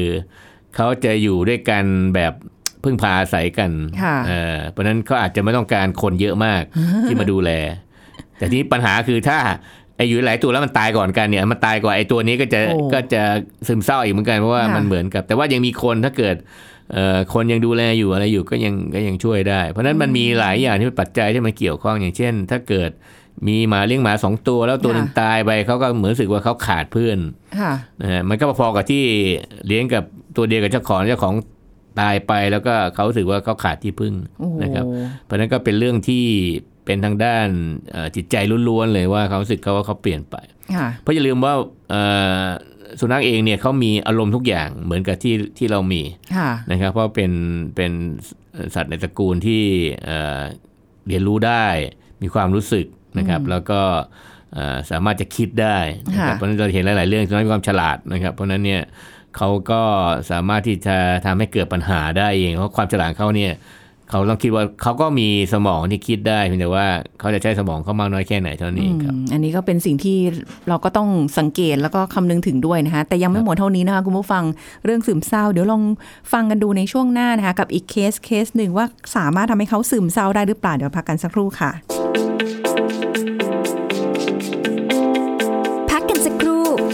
[0.76, 1.84] เขาจะอยู่ด้วยกัน
[2.16, 2.34] แบบ
[2.84, 3.72] พึ่งพาอาศัยกัน
[4.04, 6.62] ค่ะเออเพราะฉะนั้นเขาอาจจะไม่ต้องการคนเยอะมาก
[7.08, 7.52] ที่มาดูแล
[8.38, 9.40] แต่ทีนี้ปัญหาคือถ้า
[9.96, 13.22] ไอ้อยู่หลายตัวแล้วมันตายก่อนกันเนี่ย มันตายกว่าไอ้ตัวนี้ก็จะโอ้ก็จะ
[13.68, 16.36] ซึมเศร้าอีกเหมือนกันเพราะว่าค่ะมันเหมือนกับ แต่ว่ายังมีคนถ้าเกิด
[16.94, 22.92] เอ่อคนยังดูแลอยู่อะไรอยู่ก็ยังก็ยังช่วยได้ เพราะฉะนั้นมันมีหลายอย่างที่เป็นปัจจัยที่มันเกี่ยวข้องอย่างเช่น ถ้าเกิด
[23.48, 27.18] มีหมาเลี้ยงหมาสองตัวแล้วตัวหนึงตายไปเขาก็เหมือนรู้สึกว่าเขาขาดเพื่อน
[27.60, 29.04] ค่ะนะฮะมันก็พอๆกับที่
[29.68, 30.04] เลี้ยงกับ
[30.36, 31.36] ตัวเดียวกับเจ้าของเจ้าของ
[32.00, 34.86] ตายไปแล้วก็เขารู้สึกว่าเขาขาดที่พึ่งโอ้โหนะครับ
[35.24, 36.26] เพราะฉะนั้นก็เป็นเรื่องที่
[36.86, 37.48] เป็นทางด้าน
[37.92, 38.36] เอ่อจิตใจ
[38.70, 40.36] ล้วนๆเลยว่าเขารู้สึกเขาว่าเขาเปลี่ยนไป
[40.76, 41.54] ค่ะเพราะอย่าลืมว่า
[41.90, 42.02] เอ่
[42.44, 42.46] อ
[43.00, 46.02] สุนัขเองเนี่ยเขามีอารมณ์ทุกอย่างเหมือนกับที่ที่เรามี
[46.38, 47.32] ค่ะนะครับ เพราะเป็น
[47.76, 47.92] เป็น
[48.76, 49.64] สัตว์ในตระกูลที่
[50.06, 50.42] เอ่อ
[51.08, 51.66] เรียนรู้ได้
[52.22, 52.86] มีความรู้สึก
[53.18, 53.80] นะครับ แล้วก็
[54.54, 58.82] เอ่อสามารถจะคิดได้นะครับค่ะเพราะฉะนั้นเราเห็นหลาย ๆ เรื่องสุนัขมีความฉลาดนะครับ เพราะฉะนั้นเนี่ย
[59.38, 59.82] เขาก็
[60.32, 60.96] สามารถที่จะ
[61.26, 63.54] ทำให้เกิดปัญหาได้เอง เพราะความฉลาดของเขาเนี่ย
[64.12, 66.88] เขาต้องคิดว่าเขาก็มีสมองที่คิดได้เพียงแต่ว่า
[67.20, 70.18] เขาจะใช้สมองเขามากน้อยแค่ไหนเท่านั้นเองครับอืมอันนี้ก็เป็นสิ่งที่
[70.70, 71.10] เราก็ต้อง
[71.40, 74.44] สังเกตแล้วก็คำนึงถึงด้วยนะคะ แต่ยังไม่หมดเท่านี้นะคะคุณผู้ฟัง
[74.86, 75.84] เรื่องซึมเศร้า เดี๋ยวลอง
[76.34, 78.86] ฟังกันดูในช่วงหน้านะคะ กับอีกเคสเคสหนึ่งว่า
[79.16, 81.72] สามารถทำให้เขาซึมเศร้าได้หรือเปล่าเดี๋ยวพักกันสักครู่ค่ะ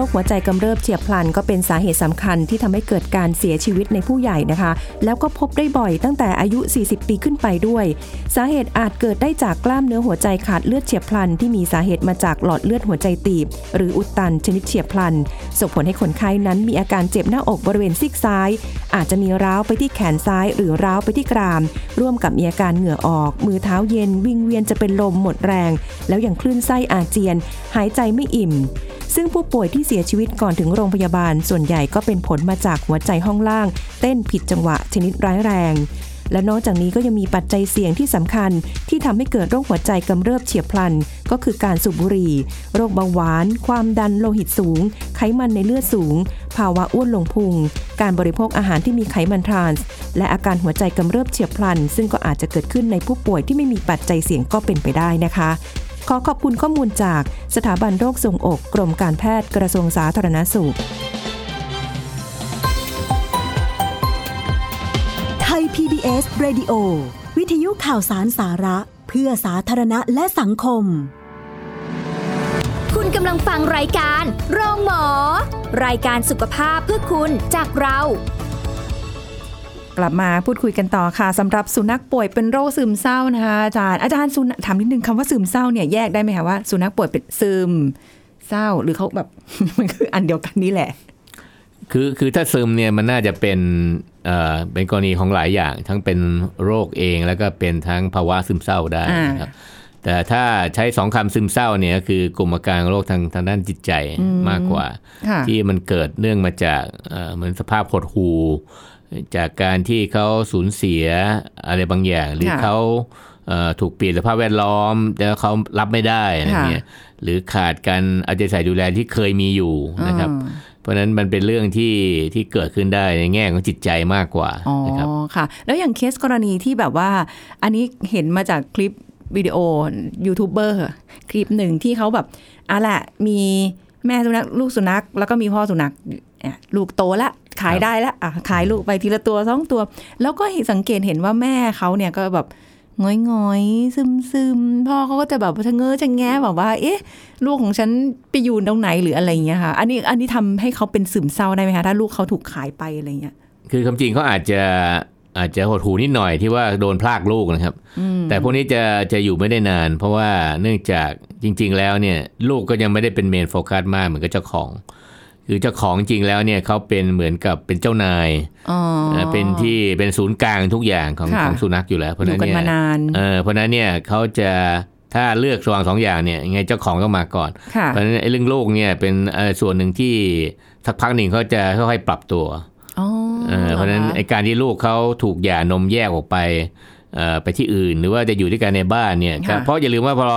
[0.00, 4.72] รคหัวใจกำเริบเฉียบพลันก็เป็นสาเหตุสำคัญที่ทำให้เกิดการเสียชีวิตในผู้ใหญ่นะคะ
[5.04, 7.84] แล้วก็พบได้บ่อยตั้งแต่อายุ 40 ปีขึ้นไปด้วย
[8.34, 15.14] สาเหตุอาจเกิดได้จากกล้ามเนื้อหัวใจขาดเลือดเฉียบพลัน ที่มีสาเหตุมาจากหลอดเลือดหัวใจตีบ หรืออุดตันชนิดเฉียบพลัน
[15.58, 18.50] ส่งผลให้คนไข้นั้นมีอาการเจ็บหน้าอกบริเวณซีกซ้าย
[18.94, 21.62] อาจจะมีร้าวไปที่แขนซ้าย หรือร้าวไปที่กราม
[22.00, 25.70] ร่วมกับมีอาการเหงื่อออก มือเท้าเย็น วิงเวียนจะเป็นลมหมดแรง
[26.08, 27.36] แล้วยังคลื่นไส้อาเจียน
[27.76, 28.52] หายใจไม่อิ่ม
[29.14, 33.66] ซึ่งผู้ป่วยที่เสียชีวิตก่อนถึงโรงพยาบาล ส่วนใหญ่ก็เป็นผลมาจากหัวใจห้องล่าง
[34.00, 35.74] เต้นผิดจังหวะชนิดร้ายแรง
[36.32, 38.50] และนอกจากนี้ก็ยังมีปัจจัยเสี่ยงที่สำคัญ
[38.88, 40.92] ที่ทำให้เกิดโรคหัวใจกำเริบเฉียบพลัน
[41.30, 42.34] ก็คือการสูบบุหรี่
[42.74, 44.80] โรคเบาหวาน ความดันโลหิตสูง
[45.16, 46.14] ไขมันในเลือดสูง
[46.56, 47.54] ภาวะอ้วนลงพุง
[48.00, 49.84] การบริโภคอาหารที่มีไขมันทรานส์
[50.16, 55.50] และอาการหัวใจกำเริบเฉียบพลัน ซึ่งก็อาจจะเกิดขึ้นในผู้ป่วยที่ไม่มีปัจจัยเสี่ยงก็เป็นไปได้นะคะ
[56.08, 57.22] ขอขอบคุณข้อมูลจาก
[57.56, 60.76] สถาบันโรคทรวงอก กรมการแพทย์กระทรวงสาธารณสุข
[65.42, 66.72] ไทย PBS Radio
[67.38, 70.84] วิทยุข่าวสารสาระ เพื่อสาธารณะและสังคม
[72.94, 75.04] คุณกำลังฟังรายการ โรงหมอ
[75.84, 77.98] รายการสุขภาพเพื่อคุณจากเรา
[79.98, 87.70] กลับมาพูดคุยกันต่อค่ะสำหรับสุนัขป่วยเป็นโรคซึมเศร้านะคะอาจารย์อาจารย์สุนัขถามนิดนึงคำว่าซึมเศร้าเนี่ยแยกได้ไหมคะว่าสุนัขป่วยเป็นซึม
[88.48, 89.28] เศร้าหรือเขาแบบ
[89.78, 90.90] มันคืออันเดียวกันนี่แหละ
[91.92, 93.58] คือคือถ้าซึมเนี่ยมันน่าจะเป็น
[94.26, 96.18] เอ่อเป็นกรณีของหลายอย่าง ทั้งเป็น
[96.64, 99.50] โรคเองแล้วก็เป็นทั้งภาวะซึมเศร้าได้อ่านนะครับ
[100.04, 103.92] แต่ถ้าใช้สองคำซึมเศร้าเนี่ยก็คือกลุ่มอาการโรคทางทางด้านจิตใจ
[104.48, 104.86] มากกว่า
[105.28, 108.38] ค่ะที่มันเกิดเนื่องมาจากเอ่อเหมือนสภาพหดหู่
[109.36, 111.04] จากการที่เขาสูญเสีย
[111.68, 112.76] อะไรบางอย่าง หรือค่ะเขา
[113.48, 116.84] เอ่อถูกเปลี่ยนสภาพแวดล้อม แล้วเขารับไม่ได้อะไรเงี้ย
[117.22, 119.74] หรือขาดการเอาใจใส่ดูแลที่เคยมีอยู่
[120.08, 121.94] นะครับอ่าเพราะฉะนั้นมันเป็นเรื่องที่
[122.34, 127.10] ที่เกิดขึ้นได้ในแง่ของจิตใจมากกว่าอ๋อนะครับค่ะ แล้วอย่างเคสกรณีที่แบบว่า
[127.62, 128.92] อันนี้เห็นมาจากคลิป
[129.36, 129.56] วิดีโอ
[130.26, 130.78] ยูทูบเบอร์
[131.30, 132.26] คลิปหนึ่งที่เขาแบบ
[132.70, 133.40] อะแหละมี
[134.06, 136.22] แม่สุนัขลูกสุนัข แล้วก็มีพ่อสุนัขอะ
[136.76, 137.30] ลูกโตละ
[137.62, 139.80] ขายได้ละอะขายลูกไปทีละตัวสองตัว
[140.22, 142.46] แล้วก็เห็นสังเกตเห็นว่าแม่เขาเนี่ยก็แบบ
[143.02, 143.62] งอยงอย
[143.96, 146.98] ซึมซึมๆพ่อเขาก็จะแบบชะเง้อชะแงะแบบว่า เอ๊ะ
[147.46, 147.90] ลูกของฉัน
[148.30, 153.34] ไปอยู่ตรงไหนหรืออะไรอย่างเงี้ยค่ะ อันนี้อันนี้ทำให้เขาเป็นซึมเศร้าได้ไหมคะถ้าลูกเขาถูกขายไปอะไรเงี้ย
[153.70, 154.62] คือคำจริงเขาอาจจะ
[155.38, 157.74] อาจจะหดหูนิดหน่อยที่ว่าโดนพลากลูกนะครับ
[158.28, 160.28] แต่พวกนี้จะจะอยู่ไม่ได้นาน เพราะว่า
[160.60, 161.10] เนื่องจาก
[161.42, 164.68] จริง ๆ แล้วเนี่ย ลูกก็ยังไม่ได้เป็นเมนโฟกัสมากเหมือนกับเจ้าของ
[165.52, 168.28] คือเจ้าของจริงแล้วเนี่ยเขาเป็นเหมือนกับเป็นเจ้านาย
[168.70, 168.78] อ๋อ
[169.12, 174.50] เอ่อเป็นที่เป็นศูนย์กลางทุกอย่างของค่ะของสุนัขอยู่แล้ว เพราะอฉะยู่นั้นกันเนี่ยมานานเออเพราะฉะนั้นเนี่ยเขาจะ
[175.14, 180.14] ถ้าเลือกระหว่างสองอย่างเนี่ยยังไงเจ้าของต้องมาก่อนค่ะเพราะฉะนั้นไอ้เรื่องโรคเนี่ยเป็นเอ่อส่วนหนึ่งที่
[180.86, 182.46] สักพักหนึ่งเขาจะค่อยๆปรับตัว
[182.98, 183.06] อ๋อ
[183.50, 186.36] เออเพราะฉะนั้นไอ้การที่ลูกเขาถูกหย่านมแยกออกไป
[187.14, 190.30] เอ่อไปที่อื่น หรือว่าจะอยู่ด้วยกันในบ้านเนี่ยค่ะเพราะอย่าลืมว่าพอ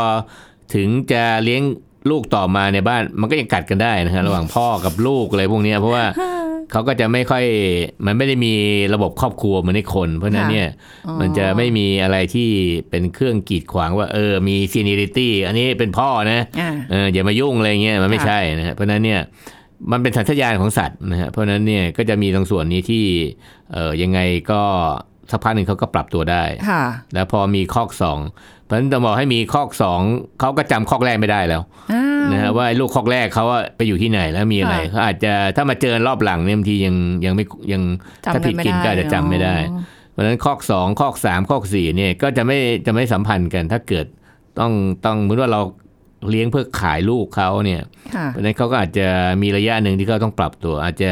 [0.75, 1.61] ถึงจะเลี้ยง
[2.09, 6.05] ลูกต่อมาในบ้านมันก็ยังกัดกันได้นะฮะระหว่างพ่อกับลูกอะไรพวกเนี้ยเพราะว่า
[6.71, 7.43] เขาก็จะไม่ค่อย
[8.05, 8.53] มันไม่ได้มี
[8.93, 10.67] ระบบครอบครัวเหมือนในคน เพราะฉะนั้นเนี่ย
[11.21, 12.49] มันจะไม่มีอะไรที่
[12.89, 19.19] เป็นเครื่องกีดขวางว่าเออมีซีเนียริตี้อันนี้เป็นพ่อนะอ่าเอออย่ามายุ่งอะไรเงี้ยมันไม่ค่ะใช่นะฮะเพราะฉะนั้นเนี่ย
[19.91, 23.05] มันเป็นสัญชาตญาณของสัตว์นะฮะเพราะฉะนั้นเนี่ยก็จะมีตรงส่วนนี้ที่
[23.73, 24.19] เออยังไง
[24.51, 24.61] ก็
[25.33, 28.19] สักพักหนึ่งเขาก็ปรับตัวได้ค่ะแล้วพอมีคอกสอง
[28.65, 30.01] เพราะฉะนั้นต้องบอกให้มีคอกสอง
[30.39, 31.61] เขาก็จำคอกแรกไม่ได้แล้ว
[31.93, 37.81] อ้าวนะฮะว่าไอ้ลูกคอกแรกเขาอะไปอยู่ที่ไหนแล้วมีอะไรค่ะเขาอาจจะถ้ามาเจอรอบหลังเนี่ยบางทียังยังไม่ยัง
[38.25, 44.05] จำถ้าผิดกินก็ไม่อาจจะจำไม่ได้อ๋อเพราะฉะนั้นคอกสองคอกสามคอกสี่เนี่ยก็จะไม่จะไม่สัมพันธ์กันถ้าเกิด
[44.59, 44.71] ต้อง
[45.05, 45.61] ต้องเหมือนว่าเรา
[46.29, 47.81] เลี้ยงเพื่อขายลูกเขาเนี่ย
[48.15, 49.07] ค่ะเพราะฉะนั้นเขาก็อาจจะ
[49.41, 51.11] มีระยะหนึ่งที่เขาต้องปรับตัว อาจจะ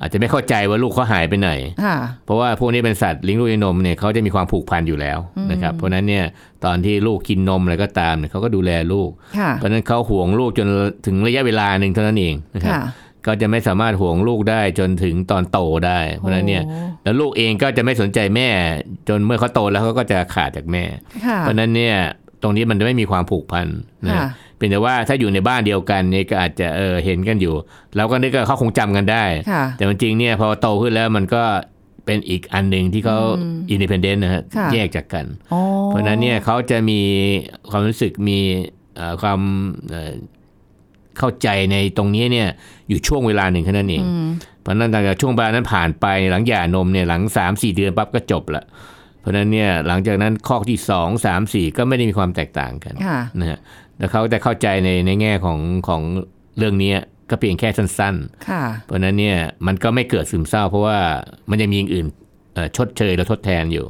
[0.00, 1.50] อาจจะไม่เข้าใจว่าลูกเขาหายไปไหน
[1.84, 5.18] ค่ะเพราะว่าพวกนี้เป็นสัตว์เลี้ยงลูกด้วยนมเนี่ยเขาจะมีความผูกพันอยู่แล้ว
[5.50, 6.24] นะครับ เพราะฉะนั้นเนี่ย
[6.64, 10.66] ตอนที่ลูกกินนมอะไรก็ตามเนี่ยเขาก็ดูแลลูกค่ะเพราะฉะนั้นเขาห่วงลูกจน
[11.06, 12.84] ถึงระยะเวลาหนึ่งเท่านั้นเองนะครับค่ะ
[13.26, 18.48] ก็จะไม่สามารถห่วงลูกได้จนถึงตอนโตได้ เพราะฉะนั้นเนี่ยโอ้แล้วลูกเองก็จะไม่สนใจแม่
[19.08, 20.84] จนเมื่อเขาโตแล้วเขาก็จะขาดจากแม่
[21.26, 21.96] ค่ะเพราะฉะนั้นเนี่ย
[22.44, 23.66] ตรงนี้มันจะไม่มีความผูกพัน
[24.06, 24.28] นะค่ะ
[24.58, 27.54] เป็นแต่ว่าถ้าอยู่ในบ้านเดียวกันเนี่ยก็อาจจะเออเห็นกันอยู่
[27.96, 31.42] เราก็นึกว่าเขาคงจำกันได้ค่ะแต่จริงๆเนี่ยพอโตขึ้นแล้วมันก็
[32.06, 37.00] เป็นอีกอันหนึ่งที่เขาอืมอินดิเพนเดนต์นะฮะค่ะแยกจากกันอ๋อเพราะฉะนั้นเนี่ยเขาจะมี
[37.70, 38.38] ความรู้สึกมี
[38.96, 39.40] เอ่อความ
[39.90, 40.12] เอ่อ
[41.18, 42.48] เข้าใจในตรงนี้เนี่ย
[42.88, 44.28] อยู่ช่วงเวลาหนึ่งแค่นั้นเองอืม
[44.62, 48.64] เพราะฉะนั้นหลังจากช่วงเวลานั้นผ่านไปหลังหย่านมเนี่ยหลังสามสี่เดือนปั๊บก็จบละ
[49.24, 53.58] เพราะฉะนั้นเนี่ยหลังจากนั้นข้อที่สองสามสี่ก็ไม่ได้มีความแตกต่างกันค่ะนะฮะ
[53.98, 55.58] แล้วเขาจะเข้าใจในในแง่ของ
[55.88, 56.02] ของ
[56.58, 56.92] เรื่องนี้
[57.30, 60.98] ก็เพียงแค่สั้นๆค่ะเพราะฉะนั้นเนี่ยมันก็ไม่เกิดซึมเศร้า เพราะว่า
[61.50, 62.06] มันยังมีอย่างอื่น
[62.54, 63.84] เอ่อชดเชยและทดแทนอยู่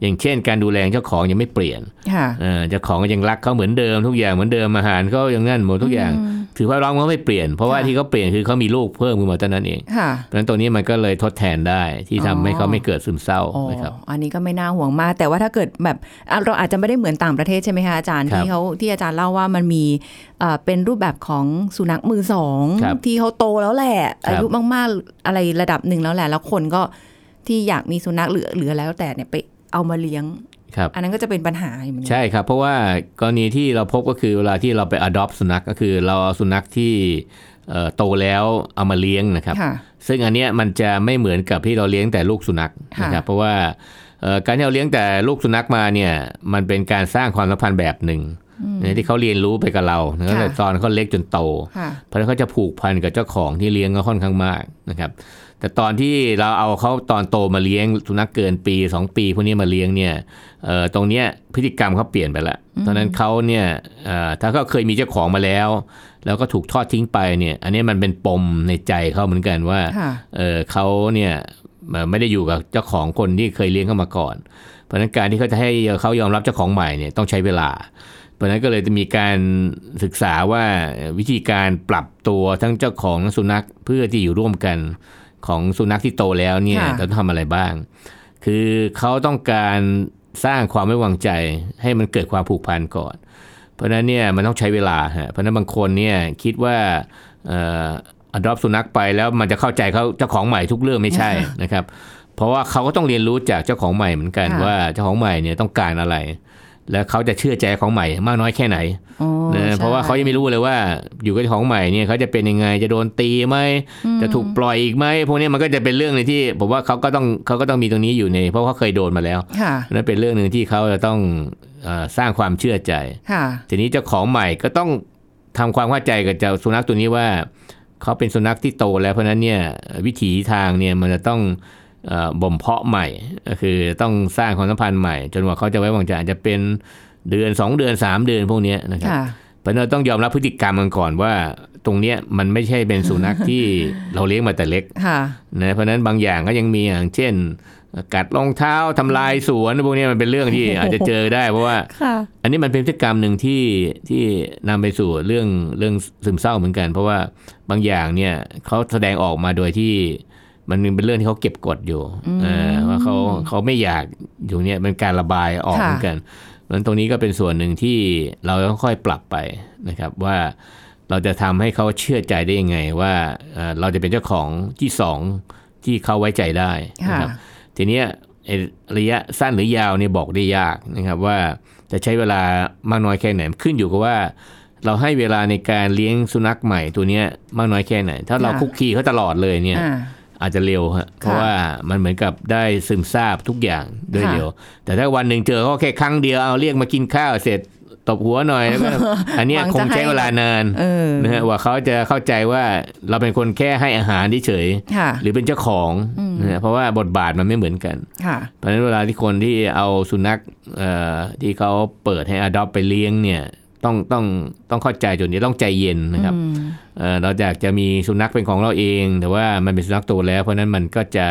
[0.00, 1.80] อย่างเช่น การดูแลเจ้าของยังไม่เปลี่ยน
[2.14, 6.12] ค่ะเอ่อเจ้าของก็ยังรักเขาเหมือนเดิมทุกอย่างเหมือนเดิมอาหารก็ยังนั่นหมดทุกอย่าง
[6.58, 15.96] ถือว่าร้องเขาไม่เปลี่ยน เพราะว่าค่ะที่เขาเปลี่ยนคือเขามีลูกเพิ่มขึ้นมาเท่านั้นเองค่ะเพราะฉะนั้นตัวนี้มันก็เลยทดแทนได้ที่ทำให้อ๋อเขาไม่เกิดซึมเศร้าอ๋อนะครับอันนี้ก็ไม่น่าห่วงมาก แต่ว่าถ้าเกิดแบบ
[16.30, 19.84] อะเราอาจจะไม่ได้เหมือนต่างประเทศใช่ไหมคะอาจารย์ครับที่เขาที่อาจารย์เล่าว่ามันมี
[20.40, 21.44] เอ่อเป็นรูปแบบของ
[21.76, 26.82] สุนัขมือสองครับที่เขาโตแล้วแหละครับอายุมากๆอะไรระดับหนึ่งแล้วแหละแล้วคนก็
[27.46, 29.34] ที่อยากมีสุนัขหรือหรือแล้วแต่เนี่ยไป
[29.72, 30.24] เอามาเลี้ยง
[30.76, 32.74] ครับอันนั้นก็จะเป็นปัญหาอยู่เหมือนกันใช่ครับ เพราะว่า
[33.20, 36.94] กรณีที่เราพบก็คือเวลาที่เราไป adopt สุนัขก็คือเราเอาสุนัขที่
[37.70, 38.44] เอ่อโตแล้ว
[38.76, 39.72] เอามาเลี้ยงนะครับค่ะ
[40.06, 43.54] ซึ่งอันเนี้ยมันจะไม่เหมือนกับที่เราเลี้ยงแต่ลูกสุนัขค่ะนะครับ เพราะว่า
[44.22, 46.12] เอ่อการที่เราเลี้ยงแต่ลูกสุนัขมาเนี่ย
[46.52, 48.22] มันเป็นการสร้างความสัมพันธ์แบบหนึ่ง
[48.80, 49.98] นะที่เขาเรียนรู้ไปกับเรา
[50.28, 51.38] ตั้งแต่ตอนเขาเล็กจนโต
[51.78, 55.10] ค่ะเพราะฉะนั้นเขาจะผูกพันกับเจ้าของที่เลี้ยงก็ค่อนข้างมากนะครับ
[55.60, 60.14] แต่ตอนที่เราเอาเขาตอนโตมาเลี้ยงสุนัขเกินปี 2 ปีพวกนี้มาเลี้ยงเนี่ย
[60.64, 63.64] เอ่อตรงเนี้ยพฤติกรรมเขาเปลี่ยนไปละตอนนั้นเขาเนี่ย
[64.04, 65.68] เอ่อถ้าเขาเคยมีเจ้าของมาแล้ว
[66.24, 71.32] แล้วก็ถูกทอดทิ้งไปเนี่ยอันนี้มันเป็นปมในใจเขาเหมือนกันว่าค่ะเออเขาเนี่ย
[71.90, 74.36] เอ่อไม่ได้อยู่กับเจ้าของคนที่เคยเลี้ยงเขามาก่อน
[74.84, 77.70] เพราะฉะนั้นการที่เขาจะให้เขายอมรับเจ้าของใหม่เนี่ยต้องใช้เวลา
[78.34, 79.38] เพราะฉะนั้นก็เลยจะมีการ
[80.02, 80.64] ศึกษาว่า
[81.18, 84.78] วิธีการปรับตัวทั้งเจ้าของและสุนัขเพื่อที่อยู่ร่วมกัน
[85.48, 87.72] ของสุนัขที่โตแล้วเนี่ยค่ะจะต้องทำอะไรบ้าง
[88.44, 88.66] คือ
[88.98, 89.78] เขาต้องการ
[90.44, 91.30] สร้างความไม่วางใจ
[91.82, 93.14] ให้มันเกิดความผูกพันก่อน
[93.74, 96.76] เพราะฉะนั้นเนี่ยมันต้องใช้เวลาฮะเพราะฉะนั้นบางคนเนี่ยคิดว่า
[97.48, 97.88] เอ่อ
[98.38, 101.30] adopt สุนัขไปแล้วมันจะเข้าใจเขาเจ้าของใหม่ทุกเรื่องไม่ใช่
[101.62, 101.84] นะครับ
[102.36, 106.16] เพราะว่าเขาก็ต้องเรียนรู้จากเจ้าของใหม่เหมือนกันค่ะว่าเจ้าของใหม่เนี่ยต้องการอะไร
[106.92, 108.78] และเขาจะเชื่อใจของใหม่มากน้อยแค่ไหน
[109.22, 110.76] อ๋อนะใช่เพราะว่าเขายังไม่รู้เลยว่า
[111.24, 113.58] อยู่กับเจ้าของใหม่เนี่ยเขาจะเป็นยังไงจะโดนตีไหม
[114.20, 121.18] จะถูกปล่อยอีกไหมพวกนี้มันก็จะเป็นเรื่องในงที่ผมว่าเขาก็ต้องเขาก็ต้องมีตรงนี้อยู่ใน เพราะเขาเคยโดนมาแล้วค่ะนั่นเป็นเรื่องหนึ่งที่เขาจะต้อง
[121.84, 122.92] เออสร้างความเชื่อใจ
[123.30, 124.90] ค่ะทีนี้เจ้าของใหม่ก็ต้อง
[125.58, 127.26] ทำความเข้าใจกับเจ้าสุนัขตัวนี้ว่า
[128.02, 129.60] เขาเป็นสุนัขที่โตแล้วเพราะฉะนั้นเนี่ย
[130.06, 131.54] วิถีทางเนี่ยมันจะต้องเอ่อ
[132.42, 133.06] บ่มเพาะใหม่
[133.48, 136.60] ก็คือต้องสร้างความสัมพันธ์ใหม่ จนกว่าเขาจะไว้วางใจอาจจะเป็น
[137.30, 139.22] เดือน 2 เดือน 3 เดือนพวกเนี้ยนะครับค่ะ
[139.60, 141.32] เพราะฉะนั้นเราต้องยอมรับพฤติกรรมมันก่อนว่า
[141.86, 143.62] ตรงเนี้ยมันไม่ใช่เป็นสุนัขที่
[144.14, 145.20] เราเลี้ยงมาแต่เล็กค่ะ
[145.60, 147.34] นะเพราะฉะนั้นบางอย่างก็ยังมีอย่างเช่น
[148.14, 153.62] กัดรองเท้าทำลายสวนพวกเนี้ยมันเป็นเรื่องที่อาจจะเจอได้เพราะว่าค่ะอันนี้มันเป็นพฤติกรรมหนึ่งที่
[154.08, 154.22] ที่
[154.68, 155.46] นำไปสู่เรื่อง
[155.78, 157.18] เรื่องซึมเศร้าเหมือนกัน เพราะว่า
[157.70, 158.34] บางอย่างเนี่ย
[158.66, 159.94] เขาแสดงออกมาโดยที่
[160.70, 162.02] มันเป็นเรื่องที่เขาเก็บกดอยู่
[162.42, 163.14] เออว่าเขา
[163.48, 164.04] เขาไม่อยาก
[164.48, 166.16] อยู่เนี่ยเป็นการระบายออกค่ะเหมือนกัน
[166.62, 167.98] เพราะฉะนั้นตรงนี้ก็เป็นส่วนหนึ่งที่
[168.46, 169.36] เราต้องค่อยปรับไป
[169.88, 170.36] นะครับว่า
[171.10, 173.12] เราจะทำให้เขาเชื่อใจได้ยังไงว่า
[173.54, 174.48] เอ่อเราจะเป็นเจ้าของ
[174.80, 175.18] ที่สอง
[175.84, 176.72] ที่เขาไว้ใจได้
[177.08, 177.30] นะครับ
[177.76, 178.06] ทีเนี้ย
[178.46, 178.56] ไอ้
[178.96, 181.36] ระยะสั้นหรือยาวเนี่ยบอกได้ยากนะครับว่า
[181.92, 182.42] จะใช้เวลา
[182.90, 184.16] มากน้อยแค่ไหนขึ้นอยู่กับว่า
[184.84, 187.24] เราให้เวลาในการเลี้ยงสุนัขใหม่ตัวเนี้ย
[187.58, 189.78] มากน้อยแค่ไหน ถ้าเราค่ะคุกคีเขาตลอดเลยเนี่ย
[190.40, 191.52] อ่าอาจจะเร็วฮะเพราะว่า
[191.88, 194.48] มันเหมือนกับได้ซึมซาบทุกอย่างด้วยค่ะเร็ว
[194.84, 197.60] แต่ถ้าวันหนึ่งเจอเขาแค่ครั้งเดียวเอาเรียกมากินข้าวเสร็จ
[198.08, 198.88] ตบหัวหน่อยแล้วก็
[199.38, 202.64] อันเนี้ยหวังคจะงใช้ให้เวลานานเออนะฮะว่าเขาจะเข้าใจว่า
[203.10, 205.92] เราเป็นคนแค่ให้อาหารเฉยค่ะๆหรือเป็นเจ้าของ
[206.40, 207.96] นะฮะเพราะว่าบทบาทมันไม่เหมือนกัน
[208.26, 210.38] ค่ะเพราะฉะนั้นเวลาที่คนที่เอาสุนัข
[210.78, 211.70] เอ่อที่เขา
[212.04, 213.42] เปิดให้อดอปไปเลี้ยงเนี่ย
[213.84, 214.24] ต้องต้อง
[214.70, 216.54] ต้องเข้าใจจุดนี้ต้องใจเย็นนะครับอืม
[216.98, 221.28] เอ่อเราอยากจะมีสุนัขเป็นของเราเอง แต่ว่ามันเป็นสุนัขโตแล้ว เพราะฉะนั้นมันก็จะ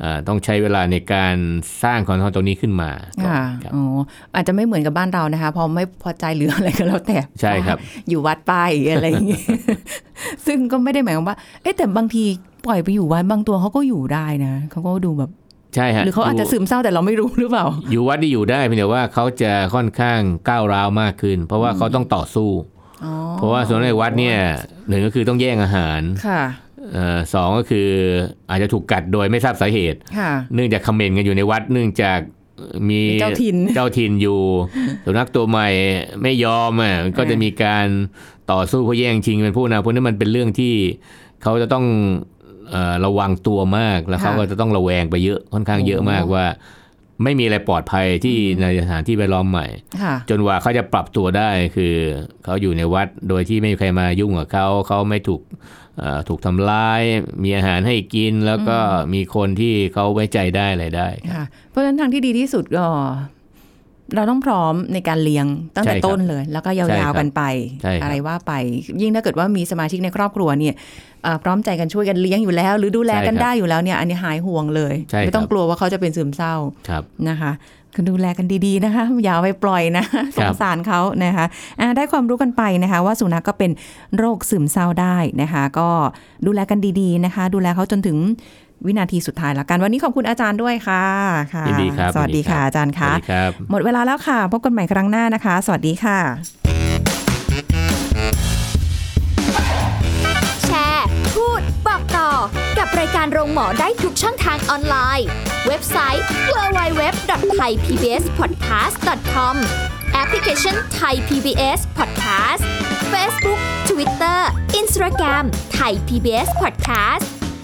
[0.00, 1.34] เอ่อต้องใช้เวลาในการ
[1.82, 2.90] สร้างคอนโทรลตรงนี้ขึ้นมา
[3.24, 3.84] ก่อนค่ะครับอ๋อ
[4.34, 8.54] อาจจะไม่เหมือนกับบ้านเรานะคะ พอไม่พอใจหรืออะไรก็แล้วแต่ใช่ครับ อยู่วัดไป
[8.90, 9.42] อะไรอย่างงี้
[10.46, 12.24] ซึ่งก็ไม่ได้หมายความว่า เอ๊ะแต่บางที
[12.66, 15.30] ปล่อยไปอยู่วัดบางตัวเขาก็อยู่ได้นะเขาก็ดูแบบ
[15.74, 22.50] ใช่ฮะหรือเขาอาจจะยู่ซึมเศร้าแต่เราไม่รู้หรือเปล่า อยู่วัดที่อยู่ได้เพียงแต่ว่าเขาจะค่อนข้างก้าวร้าวมากขึ้น เพราะว่าเขาต้องต่อสู้
[23.04, 24.38] อ๋อเพราะว่าส่วนในวัดเนี่ย
[24.88, 26.42] หนึ่งก็คือต้องแย่งอาหารค่ะ
[26.92, 27.88] เอ่อสองก็คือ
[28.50, 32.20] อาจจะถูกกัดโดยไม่ทราบสาเหตุค่ะเนื่องจากคอมเมนต์กันอยู่ในวัด เนื่องจาก
[32.88, 34.40] มีมีเจ้าถิ่นเจ้าถิ่นอยู่
[35.04, 35.68] สุนัขตัวใหม่
[36.22, 37.86] ไม่ยอมอะก็จะมีการ
[38.52, 40.74] ต่อสู้เพื่อแย่งชิงเป็นผู้นำพวกนี้มันเป็นเรื่องที่
[41.42, 41.84] เขาจะต้อง
[42.28, 42.31] เอ่อ
[43.04, 46.46] ระวังตัวมากแล้วเขาก็จะต้องระแวงไปเยอะค่อนข้างเยอะมากว่า
[47.24, 49.66] ไม่มีอะไรปลอดภัยที่ในสถานที่แวดล้อมใหม่
[50.02, 51.94] ค่ะจนกว่าเขาจะปรับตัวได้คือ
[52.44, 55.42] เขาอยู่ในวัดโดยที่ไม่มีใครมายุ่งกับเขาเขาไม่ถูก
[55.98, 57.02] เอ่อถูกทำร้าย
[57.42, 58.78] มีอาหารให้กินแล้วก็
[59.14, 62.86] มีคนที่เขาไว้ใจได้อะไรได้ครับค่ะเพราะฉะนั้นทางที่ดีที่สุดก็
[64.16, 65.46] เราต้องพร้อมในการเลี้ยง
[65.76, 67.42] ตั้งแต่ใช่ครับต้นเลย แล้วก็ยใช่ครัาวบๆกันไป
[67.82, 68.52] ใช่ครับอะไรว่าไป
[69.00, 70.74] ยิ่งถ้าเกิดว่ามีสมาชิกในครอบครัวเนี่ย
[71.22, 76.54] เอ่อพร้อมใจกันช่วยกันเลี้ยงอยู่แล้ว หรือดูแลกันได้อยู่แล้วเนี่ยอันนี้หายห่วงเลยใช่ครับไม่ต้องกลัวว่าเขาจะเป็นซึมเศร้า
[76.88, 77.52] ครับนะคะ
[77.94, 80.04] คือดูแลกันดีๆนะคะ อย่าเอาไปปล่อยนะ
[80.36, 81.46] สงสารเขานะคะ
[81.80, 83.70] อะได้ความรู้กันไปนะคะ ว่าสุนัขก็เป็น
[84.18, 85.88] โรคซึมเศร้าได้นะคะ ก็
[86.46, 88.16] ดูแลกันดีๆนะคะ ดูแลเขาจนถึง
[88.86, 91.04] วินาทีสุดท้ายละกัน วันนี้ขอบคุณอาจารย์ด้วยค่ะ
[91.54, 96.18] ค่ะยินดีครับสวัสดีค่ะยินดีครับอาจารย์สคะวัสดีครับหมดเวลาแล้วค่ะ พบกันใหม่ครั้งหน้านะคะ สวัสดีค่ะ
[100.66, 102.30] แชร์ พูด บอกต่อ
[102.78, 105.26] กับรายการโรงหมอได้ทุกช่องทางออนไลน์
[105.66, 109.54] เว็บไซต์ www.thaipbspodcast.com
[110.12, 112.62] แอปพลิเคชัน Thai PBS Podcast
[113.12, 114.38] Facebook Twitter
[114.80, 115.44] Instagram
[115.78, 117.26] Thai PBS Podcast